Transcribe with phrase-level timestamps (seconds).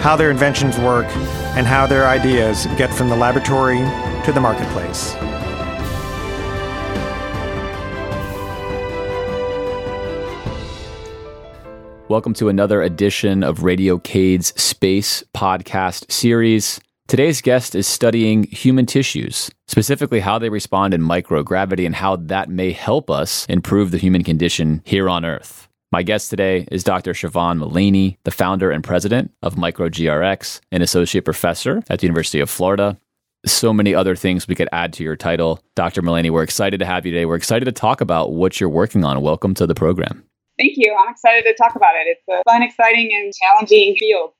[0.00, 1.06] how their inventions work,
[1.56, 3.78] and how their ideas get from the laboratory
[4.24, 5.14] to the marketplace.
[12.08, 16.80] Welcome to another edition of Radio Cade's Space Podcast Series.
[17.06, 22.48] Today's guest is studying human tissues, specifically how they respond in microgravity and how that
[22.48, 25.69] may help us improve the human condition here on Earth.
[25.92, 27.14] My guest today is Dr.
[27.14, 32.48] Siobhan Malany, the founder and president of MicroGRX, an associate professor at the University of
[32.48, 32.96] Florida.
[33.44, 35.60] So many other things we could add to your title.
[35.74, 36.00] Dr.
[36.00, 37.26] Malany, we're excited to have you today.
[37.26, 39.20] We're excited to talk about what you're working on.
[39.20, 40.22] Welcome to the program.
[40.58, 40.96] Thank you.
[40.96, 42.06] I'm excited to talk about it.
[42.06, 44.30] It's a fun, exciting, and challenging field.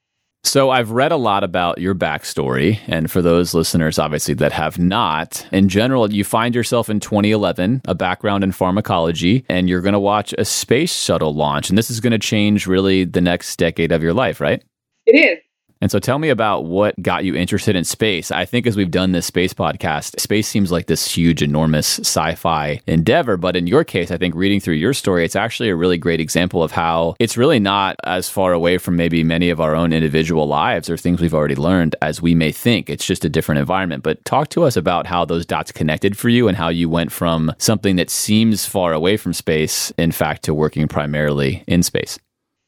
[0.42, 2.80] So, I've read a lot about your backstory.
[2.86, 7.82] And for those listeners, obviously, that have not, in general, you find yourself in 2011,
[7.84, 11.69] a background in pharmacology, and you're going to watch a space shuttle launch.
[11.69, 14.62] And this is going to change really the next decade of your life, right?
[15.06, 15.49] It is.
[15.80, 18.30] And so tell me about what got you interested in space.
[18.30, 22.34] I think as we've done this space podcast, space seems like this huge, enormous sci
[22.34, 23.36] fi endeavor.
[23.36, 26.20] But in your case, I think reading through your story, it's actually a really great
[26.20, 29.92] example of how it's really not as far away from maybe many of our own
[29.92, 32.90] individual lives or things we've already learned as we may think.
[32.90, 34.02] It's just a different environment.
[34.02, 37.10] But talk to us about how those dots connected for you and how you went
[37.10, 42.18] from something that seems far away from space, in fact, to working primarily in space.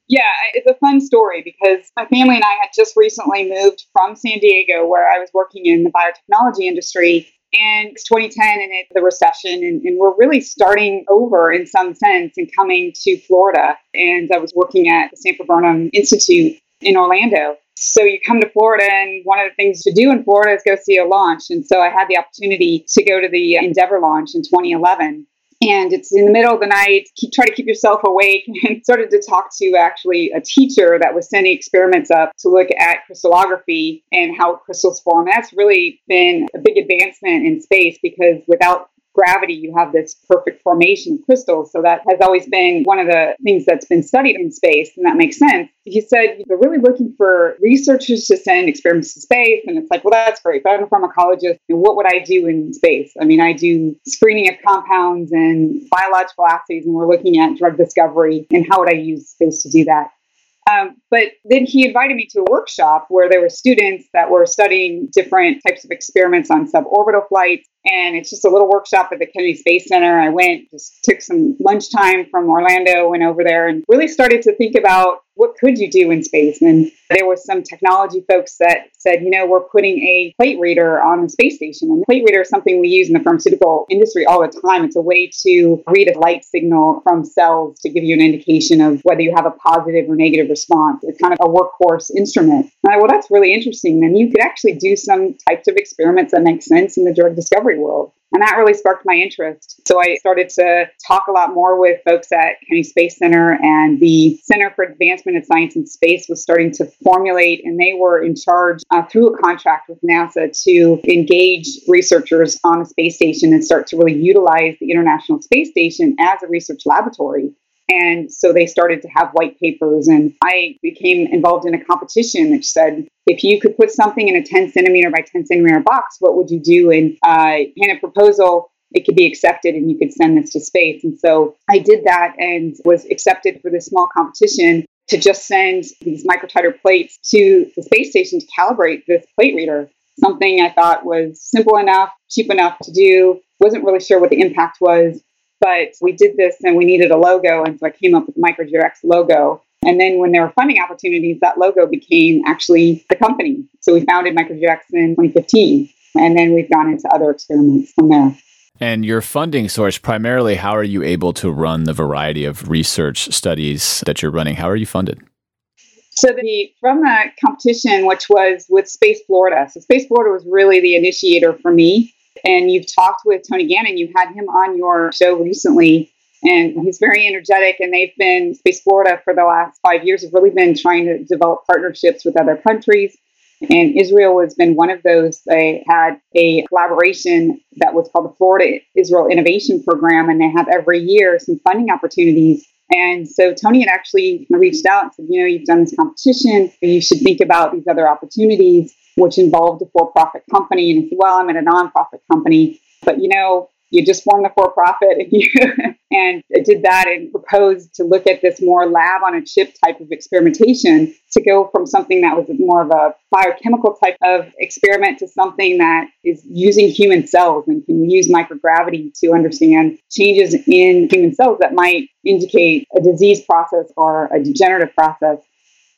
[0.09, 4.17] Yeah, it's a fun story because my family and I had just recently moved from
[4.17, 7.29] San Diego, where I was working in the biotechnology industry.
[7.55, 11.95] And it's 2010 and it's the recession, and, and we're really starting over in some
[11.95, 13.77] sense and coming to Florida.
[13.95, 17.57] And I was working at the Sanford Burnham Institute in Orlando.
[17.77, 20.63] So you come to Florida, and one of the things to do in Florida is
[20.67, 21.45] go see a launch.
[21.51, 25.27] And so I had the opportunity to go to the Endeavour launch in 2011
[25.63, 28.83] and it's in the middle of the night keep, try to keep yourself awake and
[28.83, 33.05] started to talk to actually a teacher that was sending experiments up to look at
[33.07, 35.27] crystallography and how crystals form.
[35.31, 40.63] That's really been a big advancement in space because without gravity, you have this perfect
[40.63, 41.73] formation of crystals.
[41.73, 45.07] So that has always been one of the things that's been studied in space, and
[45.07, 45.69] that makes sense.
[45.85, 50.05] He said they're really looking for researchers to send experiments to space, and it's like,
[50.05, 53.13] well, that's great, but I'm a pharmacologist, and what would I do in space?
[53.21, 57.77] I mean, I do screening of compounds and biological assays, and we're looking at drug
[57.77, 60.11] discovery, and how would I use space to do that?
[60.71, 64.47] Um, but then he invited me to a workshop where there were students that were
[64.47, 69.19] studying different types of experiments on suborbital flights and it's just a little workshop at
[69.19, 70.21] the Kennedy Space Center.
[70.21, 74.55] I went, just took some lunchtime from Orlando, went over there, and really started to
[74.55, 76.61] think about what could you do in space.
[76.61, 81.01] And there was some technology folks that said, you know, we're putting a plate reader
[81.03, 81.91] on the space station.
[81.91, 84.85] And the plate reader is something we use in the pharmaceutical industry all the time.
[84.85, 88.81] It's a way to read a light signal from cells to give you an indication
[88.81, 91.03] of whether you have a positive or negative response.
[91.03, 92.71] It's kind of a workhorse instrument.
[92.85, 94.01] And I, well, that's really interesting.
[94.01, 97.37] Then you could actually do some types of experiments that make sense in the drug
[97.37, 98.13] discovery world.
[98.33, 99.87] And that really sparked my interest.
[99.87, 104.01] So I started to talk a lot more with folks at Kennedy Space Center, and
[104.01, 108.23] the Center for Advancement of Science and Space was starting to formulate, and they were
[108.23, 113.53] in charge uh, through a contract with NASA to engage researchers on the space station
[113.53, 117.53] and start to really utilize the International Space Station as a research laboratory.
[117.91, 122.51] And so they started to have white papers, and I became involved in a competition
[122.51, 126.17] which said, if you could put something in a 10 centimeter by 10 centimeter box,
[126.21, 126.91] what would you do?
[126.91, 128.71] And uh, hand a proposal.
[128.93, 131.03] It could be accepted, and you could send this to space.
[131.03, 135.85] And so I did that and was accepted for this small competition to just send
[136.01, 139.89] these microtiter plates to the space station to calibrate this plate reader.
[140.21, 143.41] Something I thought was simple enough, cheap enough to do.
[143.61, 145.23] Wasn't really sure what the impact was,
[145.63, 147.63] but we did this and we needed a logo.
[147.63, 149.63] And so I came up with the MicroGRX logo.
[149.87, 153.65] And then when there were funding opportunities, that logo became actually the company.
[153.81, 155.89] So we founded MicroGRX in 2015.
[156.17, 158.37] And then we've gone into other experiments from there.
[158.81, 163.33] And your funding source, primarily, how are you able to run the variety of research
[163.33, 164.57] studies that you're running?
[164.57, 165.21] How are you funded?
[166.15, 169.69] So the from the competition, which was with Space Florida.
[169.73, 172.13] So Space Florida was really the initiator for me.
[172.45, 176.13] And you've talked with Tony Gannon, you had him on your show recently,
[176.43, 177.77] and he's very energetic.
[177.81, 181.25] And they've been, Space Florida for the last five years have really been trying to
[181.25, 183.17] develop partnerships with other countries.
[183.71, 185.41] And Israel has been one of those.
[185.47, 190.67] They had a collaboration that was called the Florida Israel Innovation Program, and they have
[190.69, 192.67] every year some funding opportunities.
[192.93, 196.73] And so Tony had actually reached out and said, you know, you've done this competition,
[196.83, 200.91] you should think about these other opportunities, which involved a for profit company.
[200.91, 202.81] And he said, well, I'm at a nonprofit company.
[203.05, 205.49] But, you know, you just formed the for-profit and you
[206.11, 210.01] and did that and proposed to look at this more lab on a chip type
[210.01, 215.19] of experimentation to go from something that was more of a biochemical type of experiment
[215.19, 221.09] to something that is using human cells and can use microgravity to understand changes in
[221.11, 225.39] human cells that might indicate a disease process or a degenerative process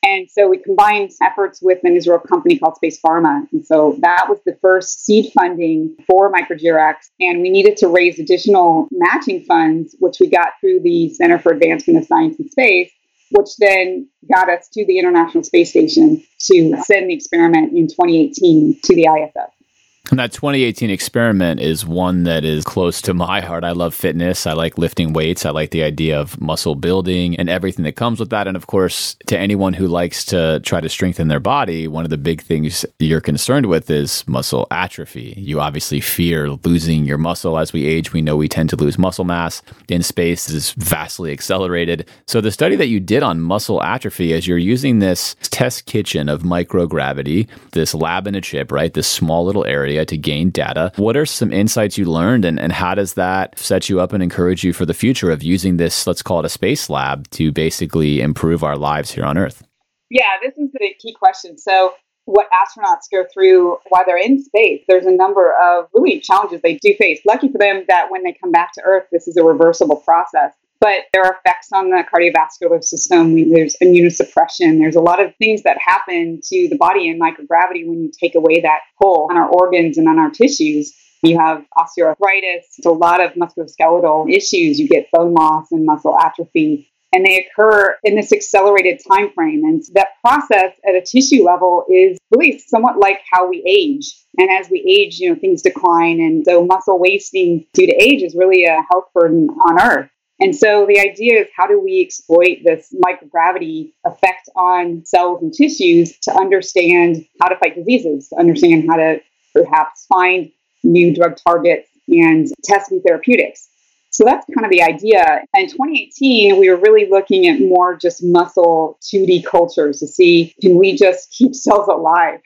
[0.05, 3.47] and so we combined efforts with an Israel company called Space Pharma.
[3.51, 6.95] And so that was the first seed funding for MicroGRX.
[7.19, 11.53] And we needed to raise additional matching funds, which we got through the Center for
[11.53, 12.91] Advancement of Science and Space,
[13.31, 18.81] which then got us to the International Space Station to send the experiment in 2018
[18.83, 19.64] to the ISS.
[20.11, 23.63] And that 2018 experiment is one that is close to my heart.
[23.63, 24.45] I love fitness.
[24.45, 25.47] I like lifting weights.
[25.47, 28.47] I like the idea of muscle building and everything that comes with that.
[28.47, 32.11] And of course, to anyone who likes to try to strengthen their body, one of
[32.11, 35.33] the big things you're concerned with is muscle atrophy.
[35.37, 38.13] You obviously fear losing your muscle as we age.
[38.13, 42.07] We know we tend to lose muscle mass in space is vastly accelerated.
[42.27, 46.29] So the study that you did on muscle atrophy is you're using this test kitchen
[46.29, 48.93] of microgravity, this lab in a chip, right?
[48.93, 50.91] This small little area area to gain data.
[50.97, 54.21] What are some insights you learned, and, and how does that set you up and
[54.21, 57.51] encourage you for the future of using this, let's call it a space lab, to
[57.51, 59.63] basically improve our lives here on Earth?
[60.09, 61.57] Yeah, this is the key question.
[61.57, 61.93] So,
[62.25, 66.75] what astronauts go through while they're in space, there's a number of really challenges they
[66.75, 67.19] do face.
[67.23, 70.53] Lucky for them that when they come back to Earth, this is a reversible process
[70.85, 73.49] but there are effects on the cardiovascular system.
[73.49, 74.77] There's immunosuppression.
[74.77, 78.35] There's a lot of things that happen to the body in microgravity when you take
[78.35, 80.93] away that pull on our organs and on our tissues.
[81.23, 84.79] You have osteoarthritis, so a lot of musculoskeletal issues.
[84.79, 89.63] You get bone loss and muscle atrophy, and they occur in this accelerated time frame.
[89.63, 94.15] And that process at a tissue level is really somewhat like how we age.
[94.37, 96.19] And as we age, you know, things decline.
[96.19, 100.11] And so muscle wasting due to age is really a health burden on Earth.
[100.39, 105.53] And so the idea is how do we exploit this microgravity effect on cells and
[105.53, 109.21] tissues to understand how to fight diseases, to understand how to
[109.53, 110.51] perhaps find
[110.83, 113.69] new drug targets and test new therapeutics.
[114.11, 115.43] So that's kind of the idea.
[115.55, 120.77] In 2018, we were really looking at more just muscle 2D cultures to see can
[120.77, 122.39] we just keep cells alive?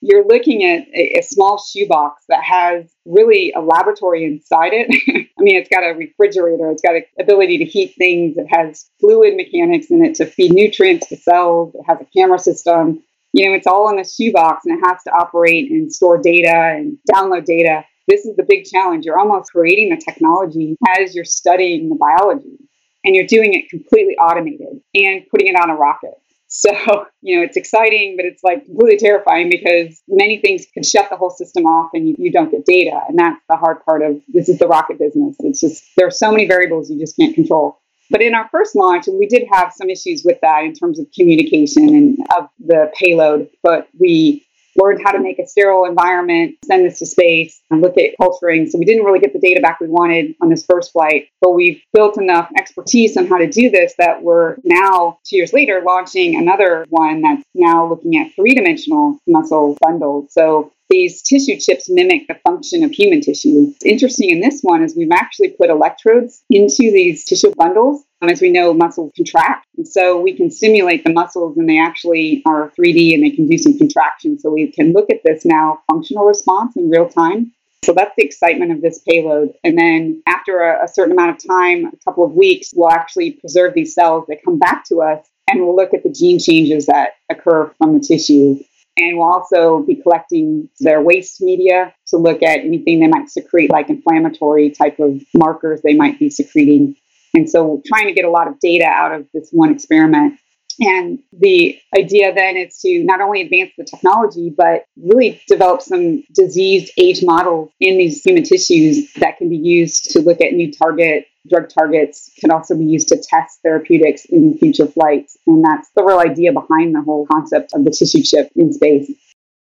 [0.00, 4.88] You're looking at a, a, small shoebox that has really a laboratory inside it.
[5.38, 8.90] I mean, it's got a refrigerator, it's got an ability to heat things, it has
[8.98, 13.02] fluid mechanics in it to feed nutrients to cells, it has a camera system.
[13.32, 16.74] You know, it's all in a shoebox and it has to operate and store data
[16.76, 17.84] and download data.
[18.08, 19.04] This is the big challenge.
[19.04, 22.58] You're almost creating the technology as you're studying the biology,
[23.04, 26.20] and you're doing it completely automated and putting it on a rocket.
[26.52, 31.08] So, you know, it's exciting, but it's like completely terrifying because many things can shut
[31.08, 33.00] the whole system off and you, you don't get data.
[33.08, 35.36] And that's the hard part of this is the rocket business.
[35.38, 37.78] It's just, there are so many variables you just can't control.
[38.10, 41.06] But in our first launch, we did have some issues with that in terms of
[41.16, 44.44] communication and of the payload, but we
[44.76, 48.68] learned how to make a sterile environment, send this to space, and look at culturing.
[48.68, 51.50] So we didn't really get the data back we wanted on this first flight, but
[51.50, 55.82] we've built enough expertise on how to do this that we're now, two years later,
[55.84, 60.32] launching another one that's now looking at three dimensional muscle bundles.
[60.32, 63.72] So these tissue chips mimic the function of human tissue.
[63.84, 68.02] Interesting in this one is we've actually put electrodes into these tissue bundles.
[68.20, 69.66] And as we know, muscles contract.
[69.76, 73.46] And so we can simulate the muscles and they actually are 3D and they can
[73.46, 74.38] do some contraction.
[74.38, 77.52] So we can look at this now functional response in real time.
[77.82, 79.54] So that's the excitement of this payload.
[79.64, 83.32] And then after a, a certain amount of time, a couple of weeks, we'll actually
[83.32, 86.86] preserve these cells that come back to us and we'll look at the gene changes
[86.86, 88.58] that occur from the tissue.
[88.98, 93.70] And we'll also be collecting their waste media to look at anything they might secrete,
[93.70, 96.96] like inflammatory type of markers they might be secreting.
[97.34, 100.38] And so trying to get a lot of data out of this one experiment.
[100.80, 106.24] And the idea then is to not only advance the technology, but really develop some
[106.34, 110.72] disease age models in these human tissues that can be used to look at new
[110.72, 115.36] target drug targets can also be used to test therapeutics in future flights.
[115.46, 119.10] And that's the real idea behind the whole concept of the tissue chip in space.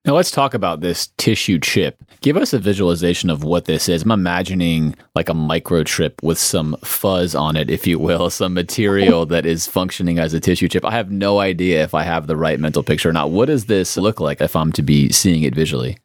[0.09, 2.03] Now let's talk about this tissue chip.
[2.21, 4.01] Give us a visualization of what this is.
[4.01, 9.27] I'm imagining like a microchip with some fuzz on it, if you will, some material
[9.27, 10.83] that is functioning as a tissue chip.
[10.83, 13.29] I have no idea if I have the right mental picture or not.
[13.29, 15.99] What does this look like if I'm to be seeing it visually?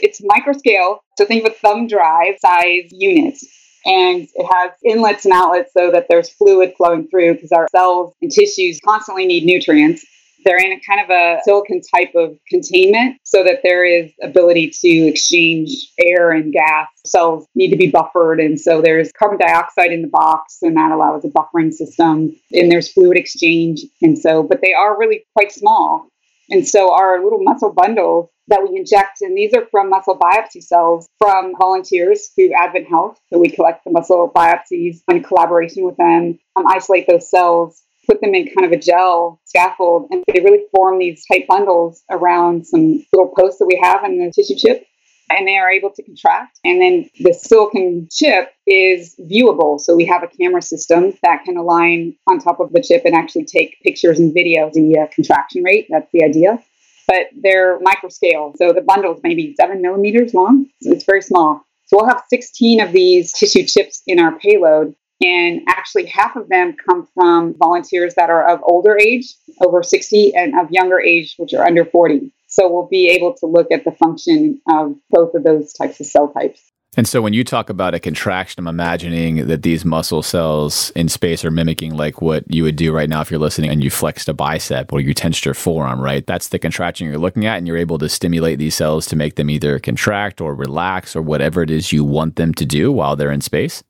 [0.00, 1.00] It's microscale.
[1.18, 3.36] So think of a thumb drive size unit
[3.84, 8.14] and it has inlets and outlets so that there's fluid flowing through because our cells
[8.22, 10.06] and tissues constantly need nutrients.
[10.44, 14.72] They're in a kind of a silicon type of containment so that there is ability
[14.80, 16.88] to exchange air and gas.
[17.04, 18.40] Cells need to be buffered.
[18.40, 22.34] And so there's carbon dioxide in the box, and that allows a buffering system.
[22.52, 23.82] And there's fluid exchange.
[24.02, 26.08] And so, but they are really quite small.
[26.50, 30.60] And so our little muscle bundles that we inject, and these are from muscle biopsy
[30.60, 33.20] cells from volunteers through Advent Health.
[33.32, 38.20] So we collect the muscle biopsies in collaboration with them, um, isolate those cells, put
[38.20, 42.66] them in kind of a gel scaffold, and they really form these tight bundles around
[42.66, 44.86] some little posts that we have in the tissue chip.
[45.32, 46.58] And they are able to contract.
[46.64, 49.78] And then the silicon chip is viewable.
[49.78, 53.14] So we have a camera system that can align on top of the chip and
[53.14, 55.86] actually take pictures and videos the uh, contraction rate.
[55.88, 56.58] That's the idea.
[57.06, 58.56] But they're microscale.
[58.56, 60.66] So the bundle's is maybe seven millimeters long.
[60.82, 61.64] So it's very small.
[61.86, 64.96] So we'll have 16 of these tissue chips in our payload.
[65.22, 70.34] And actually, half of them come from volunteers that are of older age, over 60,
[70.34, 72.32] and of younger age, which are under 40.
[72.46, 76.06] So we'll be able to look at the function of both of those types of
[76.06, 76.70] cell types.
[76.96, 81.08] And so when you talk about a contraction, I'm imagining that these muscle cells in
[81.08, 83.90] space are mimicking like what you would do right now if you're listening and you
[83.90, 86.26] flexed a bicep or you tensed your forearm, right?
[86.26, 89.36] That's the contraction you're looking at, and you're able to stimulate these cells to make
[89.36, 93.14] them either contract or relax or whatever it is you want them to do while
[93.14, 93.84] they're in space.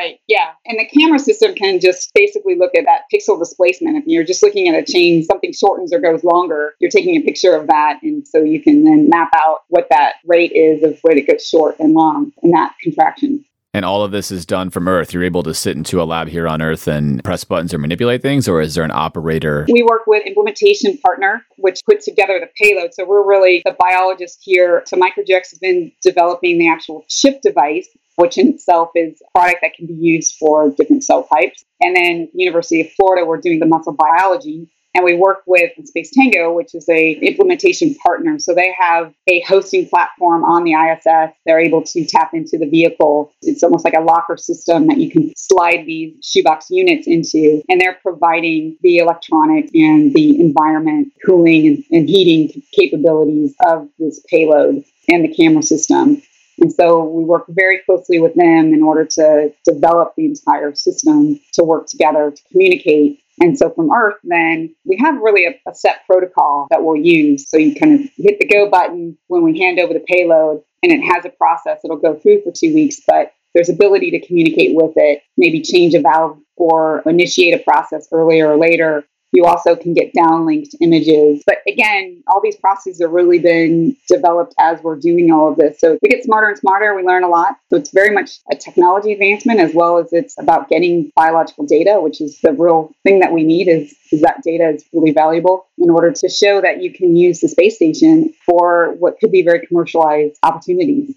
[0.00, 0.18] Right.
[0.28, 0.52] Yeah.
[0.64, 3.98] And the camera system can just basically look at that pixel displacement.
[3.98, 7.20] If you're just looking at a chain, something shortens or goes longer, you're taking a
[7.20, 7.98] picture of that.
[8.02, 11.46] And so you can then map out what that rate is of when it gets
[11.46, 13.44] short and long in that contraction.
[13.74, 15.12] And all of this is done from Earth.
[15.12, 18.22] You're able to sit into a lab here on Earth and press buttons or manipulate
[18.22, 19.66] things, or is there an operator?
[19.70, 22.94] We work with implementation partner, which puts together the payload.
[22.94, 24.82] So we're really the biologist here.
[24.86, 27.88] So MicroGRX has been developing the actual chip device
[28.20, 31.64] which in itself is a product that can be used for different cell types.
[31.80, 34.68] And then University of Florida, we're doing the muscle biology.
[34.94, 38.40] And we work with Space Tango, which is a implementation partner.
[38.40, 41.32] So they have a hosting platform on the ISS.
[41.46, 43.32] They're able to tap into the vehicle.
[43.40, 47.62] It's almost like a locker system that you can slide these shoebox units into.
[47.68, 54.20] And they're providing the electronics and the environment cooling and, and heating capabilities of this
[54.28, 56.20] payload and the camera system.
[56.60, 61.40] And so we work very closely with them in order to develop the entire system
[61.54, 63.22] to work together to communicate.
[63.40, 67.48] And so from Earth, then we have really a, a, set protocol that we'll use.
[67.48, 70.92] So you kind of hit the go button when we hand over the payload, and
[70.92, 74.76] it has a process it'll go through for two weeks, but there's ability to communicate
[74.76, 79.76] with it, maybe change a valve or initiate a process earlier or later you also
[79.76, 81.42] can get downlinked images.
[81.46, 85.78] But again, all these processes have really been developed as we're doing all of this.
[85.78, 86.94] So we get smarter and smarter.
[86.94, 87.56] We learn a lot.
[87.70, 92.00] So it's very much a technology advancement as well as it's about getting biological data,
[92.00, 95.66] which is the real thing that we need is, is that data is really valuable
[95.78, 99.42] in order to show that you can use the space station for what could be
[99.42, 101.14] very commercialized opportunities.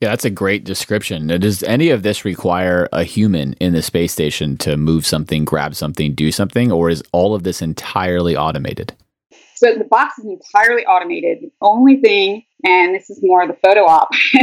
[0.00, 1.26] Yeah, that's a great description.
[1.26, 5.74] Does any of this require a human in the space station to move something, grab
[5.74, 8.94] something, do something, or is all of this entirely automated?
[9.54, 11.38] So the box is entirely automated.
[11.40, 14.10] The only thing, and this is more the photo op,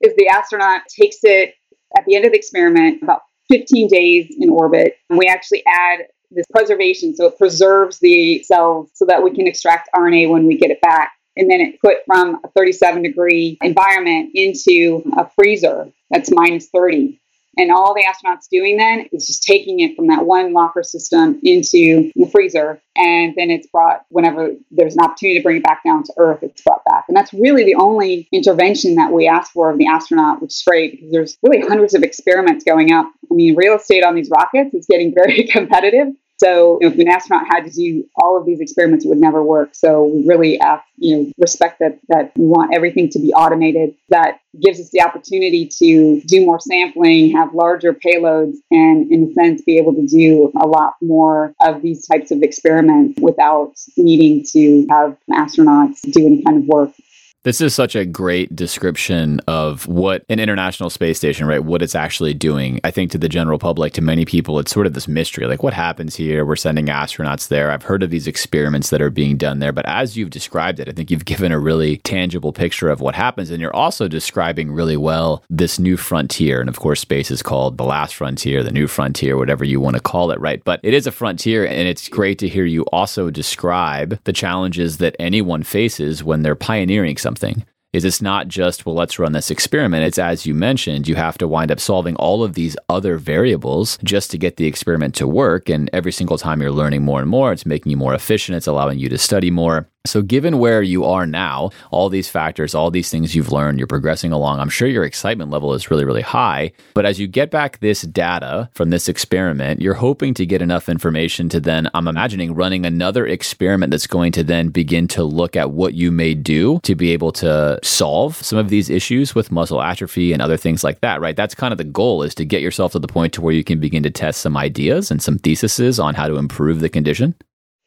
[0.00, 1.54] is the astronaut takes it
[1.96, 6.06] at the end of the experiment, about 15 days in orbit, and we actually add
[6.30, 10.56] this preservation, so it preserves the cells so that we can extract RNA when we
[10.56, 15.90] get it back and then it put from a 37 degree environment into a freezer
[16.10, 17.18] that's minus 30.
[17.58, 21.38] And all the astronauts doing then is just taking it from that one locker system
[21.42, 22.80] into the freezer.
[22.96, 26.38] And then it's brought whenever there's an opportunity to bring it back down to Earth,
[26.42, 27.04] it's brought back.
[27.08, 30.62] And that's really the only intervention that we ask for of the astronaut, which is
[30.66, 33.06] great because there's really hundreds of experiments going up.
[33.30, 36.08] I mean, real estate on these rockets is getting very competitive.
[36.42, 39.74] So if an astronaut had to do all of these experiments, it would never work.
[39.74, 43.94] So we really ask, you know, respect that that we want everything to be automated.
[44.08, 49.32] That gives us the opportunity to do more sampling, have larger payloads, and in a
[49.34, 54.44] sense be able to do a lot more of these types of experiments without needing
[54.52, 56.90] to have astronauts do any kind of work.
[57.44, 61.64] This is such a great description of what an international space station, right?
[61.64, 62.78] What it's actually doing.
[62.84, 65.46] I think to the general public, to many people, it's sort of this mystery.
[65.46, 66.44] Like, what happens here?
[66.44, 67.72] We're sending astronauts there.
[67.72, 70.88] I've heard of these experiments that are being done there, but as you've described it,
[70.88, 73.50] I think you've given a really tangible picture of what happens.
[73.50, 76.60] And you're also describing really well this new frontier.
[76.60, 79.96] And of course, space is called the last frontier, the new frontier, whatever you want
[79.96, 80.62] to call it, right?
[80.62, 81.66] But it is a frontier.
[81.66, 86.54] And it's great to hear you also describe the challenges that anyone faces when they're
[86.54, 90.04] pioneering something something is it's not just well let's run this experiment.
[90.04, 93.98] It's as you mentioned you have to wind up solving all of these other variables
[94.02, 95.68] just to get the experiment to work.
[95.68, 98.56] And every single time you're learning more and more it's making you more efficient.
[98.56, 102.74] It's allowing you to study more so, given where you are now, all these factors,
[102.74, 106.04] all these things you've learned, you're progressing along, I'm sure your excitement level is really,
[106.04, 106.72] really high.
[106.94, 110.88] But as you get back this data from this experiment, you're hoping to get enough
[110.88, 115.54] information to then, I'm imagining, running another experiment that's going to then begin to look
[115.54, 119.52] at what you may do to be able to solve some of these issues with
[119.52, 121.36] muscle atrophy and other things like that, right?
[121.36, 123.62] That's kind of the goal is to get yourself to the point to where you
[123.62, 127.36] can begin to test some ideas and some theses on how to improve the condition.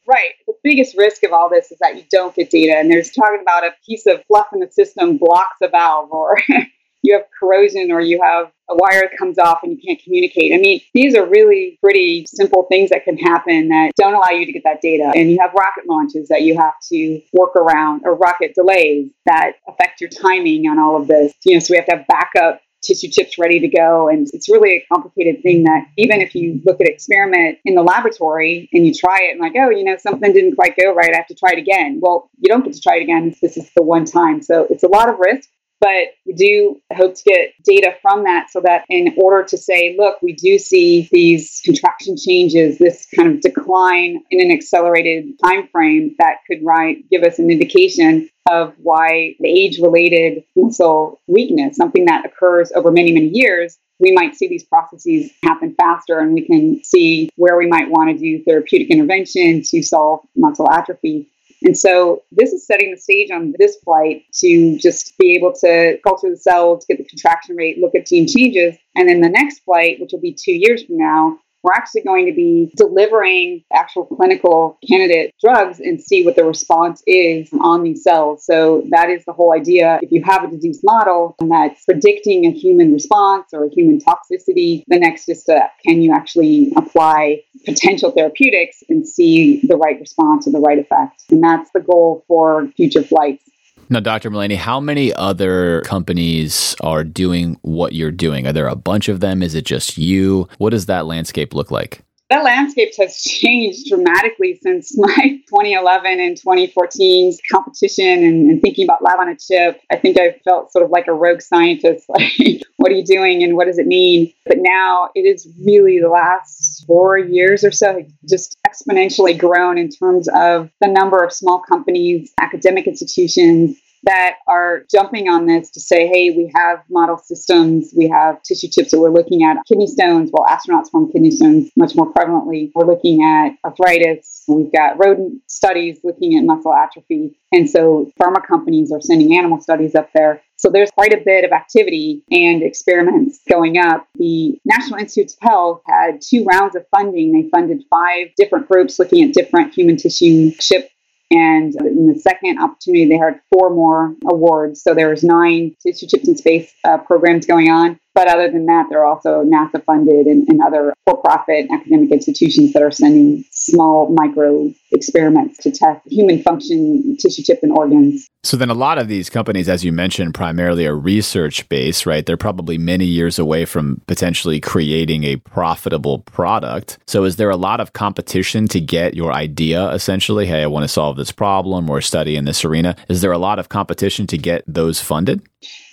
[0.06, 0.32] Right.
[0.46, 2.76] The biggest risk of all this is that you don't get data.
[2.76, 6.38] And there's talking about a piece of fluff in the system blocks a valve, or
[7.02, 10.52] you have corrosion, or you have a wire that comes off and you can't communicate.
[10.52, 14.46] I mean, these are really pretty simple things that can happen that don't allow you
[14.46, 15.12] to get that data.
[15.14, 19.52] And you have rocket launches that you have to work around, or rocket delays that
[19.68, 21.32] affect your timing on all of this.
[21.44, 24.08] You know, so we have to have backup tissue chips ready to go.
[24.08, 27.82] And it's really a complicated thing that even if you look at experiment in the
[27.82, 31.10] laboratory and you try it and like, oh, you know, something didn't quite go right,
[31.12, 31.98] I have to try it again.
[32.00, 33.34] Well, you don't get to try it again.
[33.42, 34.42] This is the one time.
[34.42, 35.48] So it's a lot of risk.
[35.80, 39.94] But we do hope to get data from that so that in order to say,
[39.98, 45.68] look, we do see these contraction changes, this kind of decline in an accelerated time
[45.68, 51.76] frame that could right, give us an indication of why the age related muscle weakness,
[51.76, 56.34] something that occurs over many, many years, we might see these processes happen faster and
[56.34, 61.30] we can see where we might want to do therapeutic intervention to solve muscle atrophy.
[61.62, 65.98] And so this is setting the stage on this flight to just be able to
[66.06, 68.76] culture the cells, get the contraction rate, look at gene changes.
[68.94, 72.26] And then the next flight, which will be two years from now, we're actually going
[72.26, 78.04] to be delivering actual clinical candidate drugs and see what the response is on these
[78.04, 78.46] cells.
[78.46, 79.98] So that is the whole idea.
[80.00, 83.98] If you have a disease model and that's predicting a human response or a human
[83.98, 89.98] toxicity, the next is to can you actually apply potential therapeutics and see the right
[89.98, 91.24] response or the right effect?
[91.30, 93.42] And that's the goal for future flights.
[93.88, 94.30] Now, Dr.
[94.30, 98.46] Malany, how many other companies are doing what you're doing?
[98.46, 99.42] Are there a bunch of them?
[99.42, 100.48] Is it just you?
[100.58, 102.02] What does that landscape look like?
[102.28, 109.02] That landscape has changed dramatically since my 2011 and 2014 competition and, and, thinking about
[109.02, 109.80] lab on a chip.
[109.90, 113.42] I think I felt sort of like a rogue scientist, like, what are you doing
[113.42, 114.32] and what does it mean?
[114.44, 119.88] But now it is really the last four years or so, just exponentially grown in
[119.88, 125.80] terms of the number of small companies, academic institutions, that are jumping on this to
[125.80, 129.86] say, hey, we have model systems, we have tissue chips that we're looking at kidney
[129.86, 130.30] stones.
[130.32, 132.70] Well, astronauts form kidney stones much more prevalently.
[132.74, 134.44] We're looking at arthritis.
[134.48, 137.38] We've got rodent studies looking at muscle atrophy.
[137.52, 140.42] And so pharma companies are sending animal studies up there.
[140.56, 144.08] So there's quite a bit of activity and experiments going up.
[144.14, 147.32] The National Institutes of Health had two rounds of funding.
[147.32, 150.88] They funded five different groups looking at different human tissue chip
[151.30, 154.82] and in the second opportunity, they had four more awards.
[154.82, 157.98] So there was nine chips in space uh, programs going on.
[158.16, 162.10] But other than that, there are also NASA funded and, and other for profit academic
[162.10, 168.26] institutions that are sending small micro experiments to test human function, tissue chip, and organs.
[168.42, 172.24] So then a lot of these companies, as you mentioned, primarily are research based, right?
[172.24, 176.98] They're probably many years away from potentially creating a profitable product.
[177.06, 180.46] So is there a lot of competition to get your idea essentially?
[180.46, 182.96] Hey, I want to solve this problem or study in this arena.
[183.10, 185.46] Is there a lot of competition to get those funded?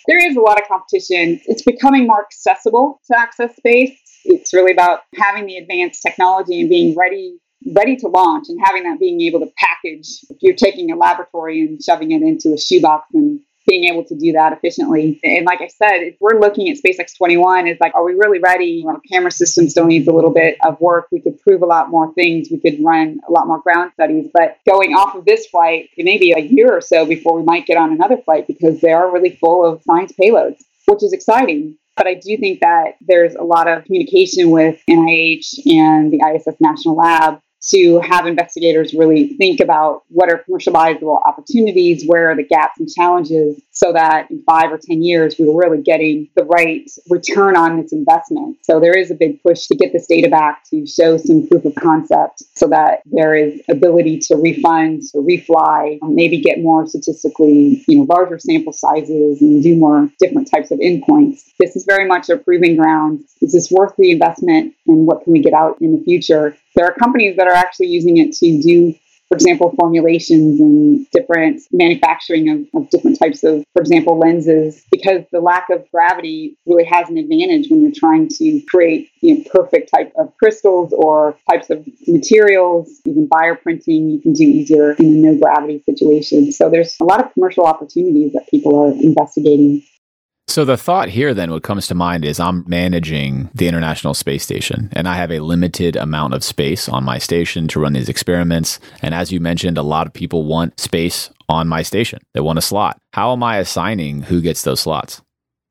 [0.07, 1.39] There is a lot of competition.
[1.45, 3.99] It's becoming more accessible to access space.
[4.25, 7.37] It's really about having the advanced technology and being ready
[7.73, 10.19] ready to launch and having that being able to package.
[10.29, 14.15] If you're taking a laboratory and shoving it into a shoebox and being able to
[14.15, 15.19] do that efficiently.
[15.23, 18.39] And like I said, if we're looking at SpaceX 21, it's like, are we really
[18.39, 18.83] ready?
[18.87, 21.07] Our camera system still needs a little bit of work.
[21.11, 22.49] We could prove a lot more things.
[22.51, 24.29] We could run a lot more ground studies.
[24.33, 27.43] But going off of this flight, it may be a year or so before we
[27.43, 31.13] might get on another flight because they are really full of science payloads, which is
[31.13, 31.77] exciting.
[31.95, 36.55] But I do think that there's a lot of communication with NIH and the ISS
[36.59, 42.43] National Lab to have investigators really think about what are commercializable opportunities, where are the
[42.43, 46.43] gaps and challenges, so that in five or 10 years, we we're really getting the
[46.43, 48.57] right return on this investment.
[48.63, 51.65] So there is a big push to get this data back to show some proof
[51.65, 57.83] of concept so that there is ability to refund to refly, maybe get more statistically,
[57.87, 61.43] you know, larger sample sizes and do more different types of endpoints.
[61.59, 63.23] This is very much a proving ground.
[63.41, 66.57] Is this worth the investment and what can we get out in the future?
[66.75, 68.95] There are companies that are actually using it to do
[69.33, 75.23] for example, formulations and different manufacturing of, of, different types of, for example, lenses, because
[75.31, 79.43] the lack of gravity really has an advantage when you're trying to create you know,
[79.51, 85.05] perfect type of crystals or types of materials, even bioprinting you can do easier in
[85.05, 86.51] a no gravity situation.
[86.51, 89.83] So there's a lot of commercial opportunities that people are investigating.
[90.47, 94.43] So the thought here then what comes to mind is I'm managing the International Space
[94.43, 98.09] Station and I have a limited amount of space on my station to run these
[98.09, 102.19] experiments and as you mentioned a lot of people want space on my station.
[102.33, 102.99] They want a slot.
[103.13, 105.21] How am I assigning who gets those slots?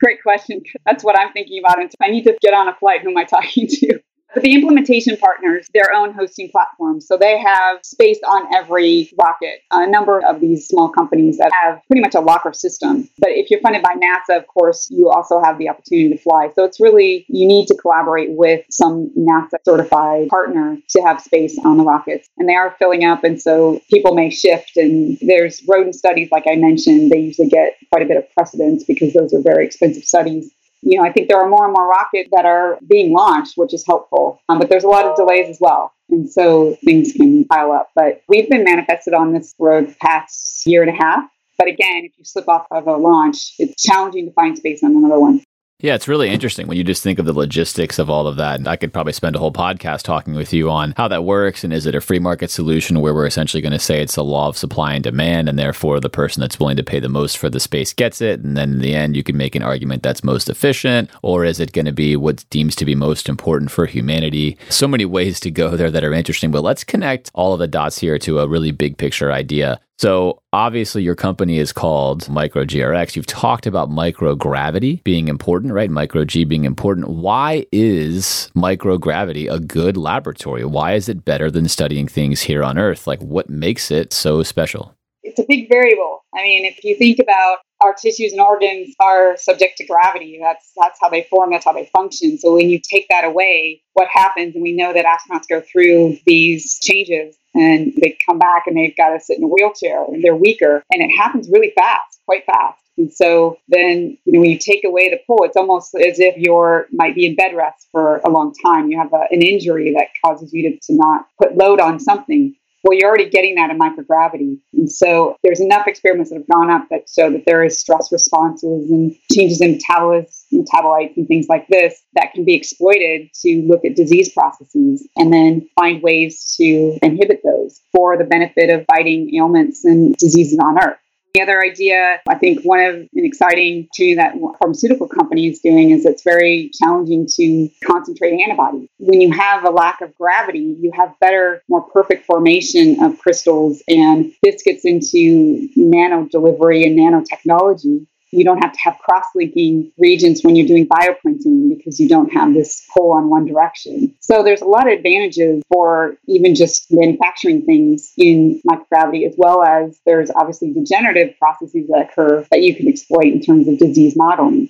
[0.00, 0.62] Great question.
[0.84, 1.78] That's what I'm thinking about.
[2.00, 3.02] I need to get on a flight.
[3.02, 4.00] Who am I talking to?
[4.34, 7.06] But the implementation partners, their own hosting platforms.
[7.06, 9.60] So they have space on every rocket.
[9.70, 13.08] A number of these small companies that have pretty much a locker system.
[13.18, 16.50] But if you're funded by NASA, of course, you also have the opportunity to fly.
[16.54, 21.58] So it's really, you need to collaborate with some NASA certified partner to have space
[21.64, 22.28] on the rockets.
[22.38, 23.24] And they are filling up.
[23.24, 24.76] And so people may shift.
[24.76, 28.84] And there's rodent studies, like I mentioned, they usually get quite a bit of precedence
[28.84, 30.50] because those are very expensive studies
[30.82, 33.72] you know, I think there are more and more rockets that are being launched, which
[33.72, 34.40] is helpful.
[34.48, 35.92] Um, but there's a lot of delays as well.
[36.10, 37.90] And so things can pile up.
[37.94, 41.24] But we've been manifested on this road the past year and a half.
[41.56, 44.96] But again, if you slip off of a launch, it's challenging to find space on
[44.96, 45.42] another one.
[45.82, 48.60] Yeah, it's really interesting when you just think of the logistics of all of that.
[48.60, 51.64] And I could probably spend a whole podcast talking with you on how that works.
[51.64, 54.22] And is it a free market solution where we're essentially going to say it's a
[54.22, 57.36] law of supply and demand, and therefore the person that's willing to pay the most
[57.36, 58.44] for the space gets it?
[58.44, 61.10] And then in the end, you can make an argument that's most efficient.
[61.22, 64.58] Or is it going to be what deems to be most important for humanity?
[64.68, 66.52] So many ways to go there that are interesting.
[66.52, 69.80] But let's connect all of the dots here to a really big picture idea.
[69.98, 73.14] So obviously your company is called MicroGRX.
[73.14, 75.90] You've talked about microgravity being important, right?
[75.90, 77.08] Micro G being important.
[77.08, 80.64] Why is microgravity a good laboratory?
[80.64, 83.06] Why is it better than studying things here on Earth?
[83.06, 84.94] Like what makes it so special?
[85.22, 86.24] It's a big variable.
[86.34, 90.38] I mean, if you think about our tissues and organs are subject to gravity.
[90.40, 91.50] That's that's how they form.
[91.50, 92.38] That's how they function.
[92.38, 94.54] So when you take that away, what happens?
[94.54, 98.96] And we know that astronauts go through these changes and they come back and they've
[98.96, 102.44] got to sit in a wheelchair and they're weaker and it happens really fast quite
[102.46, 106.18] fast and so then you know when you take away the pull it's almost as
[106.18, 109.42] if you're might be in bed rest for a long time you have a, an
[109.42, 113.54] injury that causes you to, to not put load on something well, you're already getting
[113.54, 114.58] that in microgravity.
[114.72, 118.10] And so there's enough experiments that have gone up that show that there is stress
[118.10, 123.62] responses and changes in metabolites, metabolites and things like this that can be exploited to
[123.68, 128.84] look at disease processes and then find ways to inhibit those for the benefit of
[128.86, 130.98] fighting ailments and diseases on Earth.
[131.34, 135.90] The other idea, I think one of an exciting too that pharmaceutical company is doing
[135.90, 138.88] is it's very challenging to concentrate antibodies.
[138.98, 143.82] When you have a lack of gravity, you have better, more perfect formation of crystals,
[143.88, 150.42] and this gets into nano delivery and nanotechnology you don't have to have cross-linking reagents
[150.42, 154.14] when you're doing bioprinting because you don't have this pull on one direction.
[154.20, 159.62] So there's a lot of advantages for even just manufacturing things in microgravity, as well
[159.62, 164.14] as there's obviously degenerative processes that occur that you can exploit in terms of disease
[164.16, 164.68] modeling.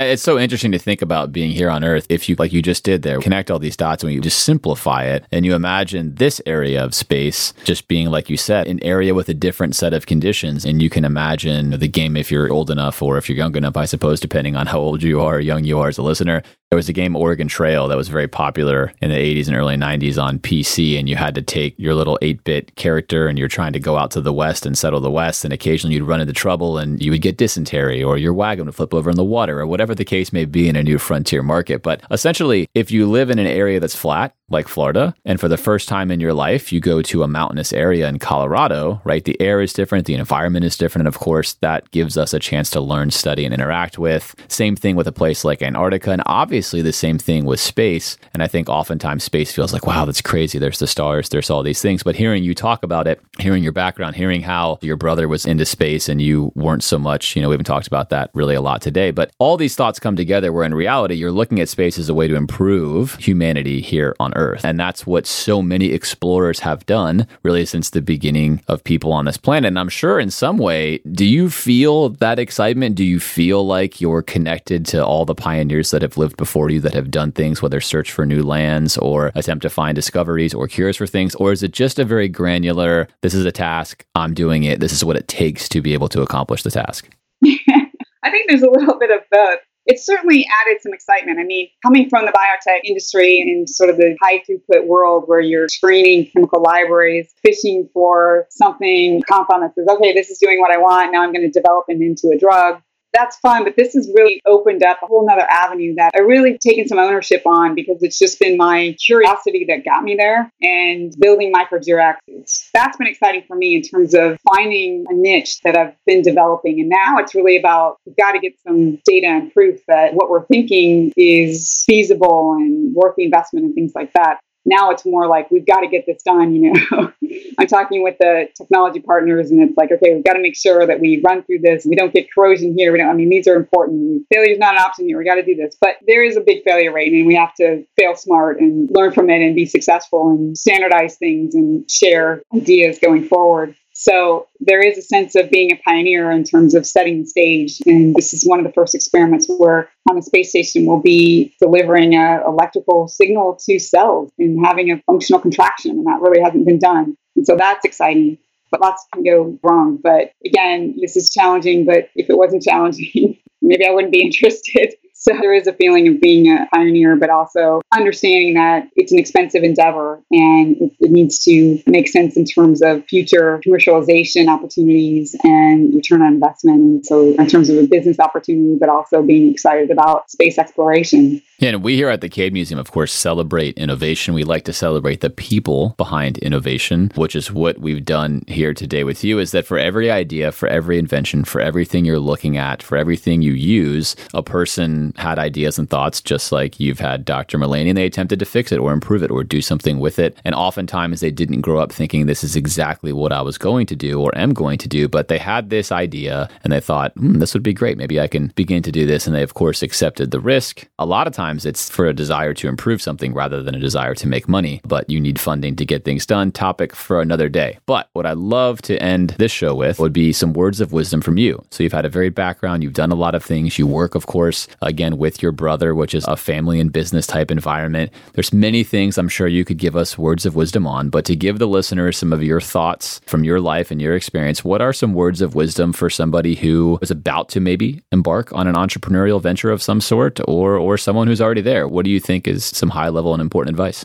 [0.00, 2.04] It's so interesting to think about being here on Earth.
[2.08, 5.04] If you, like you just did there, connect all these dots and you just simplify
[5.04, 9.14] it and you imagine this area of space just being, like you said, an area
[9.14, 10.64] with a different set of conditions.
[10.64, 13.76] And you can imagine the game if you're old enough or if you're young enough,
[13.76, 16.42] I suppose, depending on how old you are young you are as a listener.
[16.70, 19.76] There was a game Oregon Trail that was very popular in the 80s and early
[19.76, 23.46] 90s on PC, and you had to take your little 8 bit character and you're
[23.46, 25.44] trying to go out to the west and settle the west.
[25.44, 28.74] And occasionally you'd run into trouble and you would get dysentery or your wagon would
[28.74, 31.44] flip over in the water or whatever the case may be in a new frontier
[31.44, 31.82] market.
[31.82, 35.56] But essentially, if you live in an area that's flat, like Florida, and for the
[35.56, 39.24] first time in your life, you go to a mountainous area in Colorado, right?
[39.24, 41.06] The air is different, the environment is different.
[41.06, 44.34] And of course, that gives us a chance to learn, study, and interact with.
[44.48, 46.10] Same thing with a place like Antarctica.
[46.10, 48.18] And obviously, the same thing with space.
[48.34, 50.58] And I think oftentimes space feels like, wow, that's crazy.
[50.58, 52.02] There's the stars, there's all these things.
[52.02, 55.64] But hearing you talk about it, hearing your background, hearing how your brother was into
[55.64, 58.60] space and you weren't so much, you know, we haven't talked about that really a
[58.60, 59.10] lot today.
[59.10, 62.14] But all these thoughts come together where in reality, you're looking at space as a
[62.14, 64.64] way to improve humanity here on Earth.
[64.64, 69.24] And that's what so many explorers have done really since the beginning of people on
[69.24, 69.68] this planet.
[69.68, 72.94] And I'm sure in some way, do you feel that excitement?
[72.96, 76.80] Do you feel like you're connected to all the pioneers that have lived before you
[76.80, 80.68] that have done things, whether search for new lands or attempt to find discoveries or
[80.68, 81.34] cures for things?
[81.36, 84.92] Or is it just a very granular, this is a task, I'm doing it, this
[84.92, 87.08] is what it takes to be able to accomplish the task?
[87.44, 91.38] I think there's a little bit of both it certainly added some excitement.
[91.38, 95.40] I mean, coming from the biotech industry and sort of the high throughput world where
[95.40, 100.70] you're screening chemical libraries, fishing for something compound that says, okay, this is doing what
[100.70, 101.12] I want.
[101.12, 102.80] Now I'm going to develop it into a drug
[103.14, 103.64] that's fun.
[103.64, 106.98] But this has really opened up a whole nother avenue that I really taken some
[106.98, 112.68] ownership on because it's just been my curiosity that got me there and building microgeoreactors.
[112.74, 116.80] That's been exciting for me in terms of finding a niche that I've been developing.
[116.80, 120.28] And now it's really about we've got to get some data and proof that what
[120.28, 125.26] we're thinking is feasible and worth the investment and things like that now it's more
[125.26, 127.12] like we've got to get this done you know?
[127.58, 130.86] I'm talking with the technology partners and it's like okay we've got to make sure
[130.86, 131.84] that we run through this.
[131.84, 132.92] We don't get corrosion here.
[132.92, 134.26] We don't i mean these are important.
[134.32, 135.18] Failure is not an option here.
[135.18, 135.76] We got to do this.
[135.80, 139.12] But there is a big failure rate and we have to fail smart and learn
[139.12, 144.80] from it and be successful and standardize things and share ideas going forward so there
[144.80, 147.80] is a sense of being a pioneer in terms of setting the stage.
[147.86, 151.54] And this is one of the first experiments where on the space station we'll be
[151.60, 155.92] delivering an electrical signal to cells and having a functional contraction.
[155.92, 157.16] And that really hasn't been done.
[157.36, 158.36] And so that's exciting.
[158.72, 160.00] But lots can go wrong.
[160.02, 161.84] But again, this is challenging.
[161.84, 164.94] But if it wasn't challenging, maybe I wouldn't be interested.
[165.26, 169.18] So there is a feeling of being a pioneer, but also understanding that it's an
[169.18, 175.94] expensive endeavor and it, needs to make sense in terms of future commercialization opportunities and
[175.94, 176.80] return on investment.
[176.80, 181.40] And so, in terms of a business opportunity, but also being excited about space exploration.
[181.60, 184.34] Yeah, and we here at the Cade Museum, of course, celebrate innovation.
[184.34, 189.04] We like to celebrate the people behind innovation, which is what we've done here today
[189.04, 189.38] with you.
[189.38, 193.40] Is that for every idea, for every invention, for everything you're looking at, for everything
[193.40, 197.56] you use, a person had ideas and thoughts, just like you've had Dr.
[197.56, 200.36] Malany, and they attempted to fix it or improve it or do something with it.
[200.44, 203.96] And oftentimes they didn't grow up thinking this is exactly what I was going to
[203.96, 207.38] do or am going to do, but they had this idea and they thought, hmm,
[207.38, 207.96] this would be great.
[207.96, 209.28] Maybe I can begin to do this.
[209.28, 210.88] And they, of course, accepted the risk.
[210.98, 214.14] A lot of times it's for a desire to improve something rather than a desire
[214.14, 216.50] to make money, but you need funding to get things done.
[216.50, 217.78] Topic for another day.
[217.86, 221.20] But what I'd love to end this show with would be some words of wisdom
[221.20, 221.62] from you.
[221.70, 224.26] So you've had a varied background, you've done a lot of things, you work, of
[224.26, 228.10] course, again, with your brother, which is a family and business type environment.
[228.32, 231.36] There's many things I'm sure you could give us words of wisdom on, but to
[231.36, 234.92] give the listeners some of your thoughts from your life and your experience, what are
[234.92, 239.40] some words of wisdom for somebody who is about to maybe embark on an entrepreneurial
[239.40, 241.88] venture of some sort or or someone who's already there?
[241.88, 244.04] What do you think is some high level and important advice?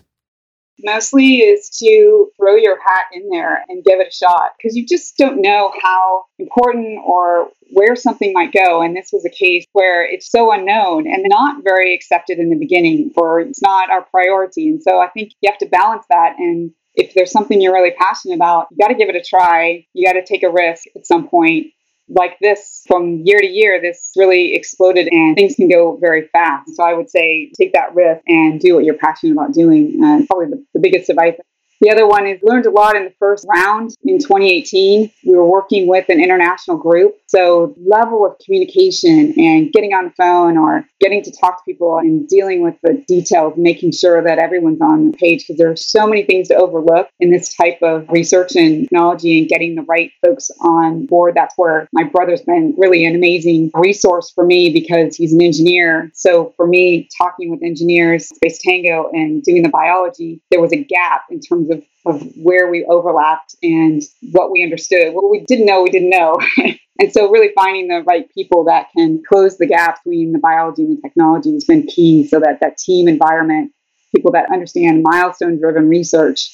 [0.84, 4.86] mostly is to throw your hat in there and give it a shot because you
[4.86, 8.82] just don't know how important or where something might go.
[8.82, 12.58] And this was a case where it's so unknown and not very accepted in the
[12.58, 14.70] beginning, or it's not our priority.
[14.70, 16.36] And so I think you have to balance that.
[16.38, 19.86] And if there's something you're really passionate about, you got to give it a try.
[19.94, 21.68] You got to take a risk at some point
[22.10, 26.76] like this from year to year, this really exploded and things can go very fast.
[26.76, 30.04] So I would say take that risk and do what you're passionate about doing.
[30.04, 31.36] Uh, probably the, the biggest advice
[31.82, 35.12] the other one is learned a lot in the first round in 2018.
[35.26, 37.16] We were working with an international group.
[37.28, 41.98] So, level of communication and getting on the phone or getting to talk to people
[42.00, 45.76] and dealing with the details, making sure that everyone's on the page because there are
[45.76, 49.84] so many things to overlook in this type of research and technology and getting the
[49.84, 51.34] right folks on board.
[51.36, 56.12] That's where my brother's been really an amazing resource for me because he's an engineer.
[56.14, 60.84] So, for me, talking with engineers, Space Tango, and doing the biology, there was a
[60.84, 61.69] gap in terms
[62.10, 65.14] of, where we overlapped and what we understood.
[65.14, 66.40] What we didn't know, we didn't know.
[67.00, 70.84] and so, really finding the right people that can close the gap between the biology
[70.84, 73.72] and the technology has been key so that that team environment,
[74.16, 76.50] people that understand milestone driven research,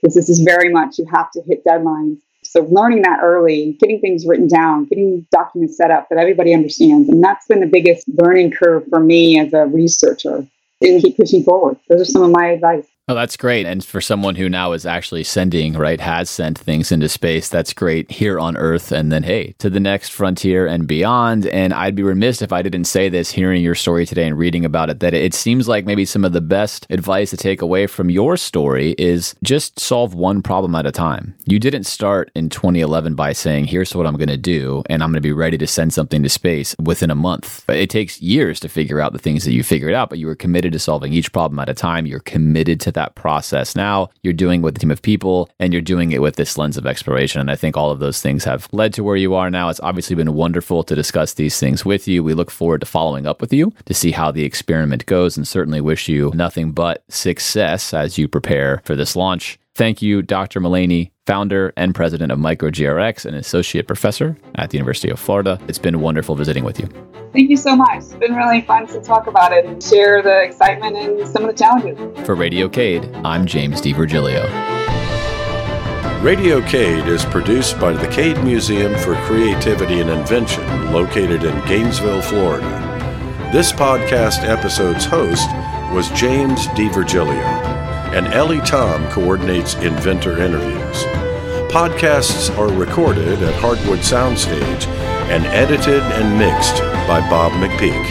[0.00, 2.18] because this is very much you have to hit deadlines.
[2.42, 7.08] So learning that early, getting things written down, getting documents set up that everybody understands.
[7.08, 10.46] And that's been the biggest learning curve for me as a researcher
[10.80, 11.78] and keep pushing forward.
[11.88, 12.86] Those are some of my advice.
[13.06, 13.66] Oh, that's great.
[13.66, 17.74] And for someone who now is actually sending, right, has sent things into space, that's
[17.74, 18.92] great here on Earth.
[18.92, 21.46] And then, hey, to the next frontier and beyond.
[21.48, 24.64] And I'd be remiss if I didn't say this hearing your story today and reading
[24.64, 27.86] about it, that it seems like maybe some of the best advice to take away
[27.86, 31.34] from your story is just solve one problem at a time.
[31.44, 35.10] You didn't start in 2011 by saying, here's what I'm going to do, and I'm
[35.10, 37.68] going to be ready to send something to space within a month.
[37.68, 40.34] It takes years to figure out the things that you figured out, but you were
[40.34, 42.06] committed to solving each problem at a time.
[42.06, 43.76] You're committed to that process.
[43.76, 46.58] Now you're doing it with a team of people and you're doing it with this
[46.58, 47.40] lens of exploration.
[47.40, 49.68] And I think all of those things have led to where you are now.
[49.68, 52.24] It's obviously been wonderful to discuss these things with you.
[52.24, 55.46] We look forward to following up with you to see how the experiment goes and
[55.46, 59.58] certainly wish you nothing but success as you prepare for this launch.
[59.76, 60.60] Thank you, Dr.
[60.60, 65.58] Malany, founder and president of MicroGRX and associate professor at the University of Florida.
[65.66, 66.86] It's been wonderful visiting with you.
[67.32, 67.96] Thank you so much.
[67.96, 71.48] It's been really fun to talk about it and share the excitement and some of
[71.48, 71.98] the challenges.
[72.24, 74.44] For Radio Cade, I'm James DiVirgilio.
[76.22, 82.22] Radio Cade is produced by the Cade Museum for Creativity and Invention, located in Gainesville,
[82.22, 82.68] Florida.
[83.52, 85.50] This podcast episode's host
[85.92, 91.04] was James DiVirgilio and Ellie Tom coordinates inventor interviews.
[91.68, 94.86] Podcasts are recorded at Hardwood Soundstage
[95.28, 98.06] and edited and mixed by Bob McPeak.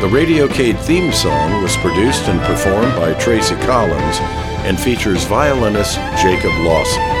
[0.00, 4.18] The Radiocade theme song was produced and performed by Tracy Collins
[4.66, 7.17] and features violinist Jacob Lawson.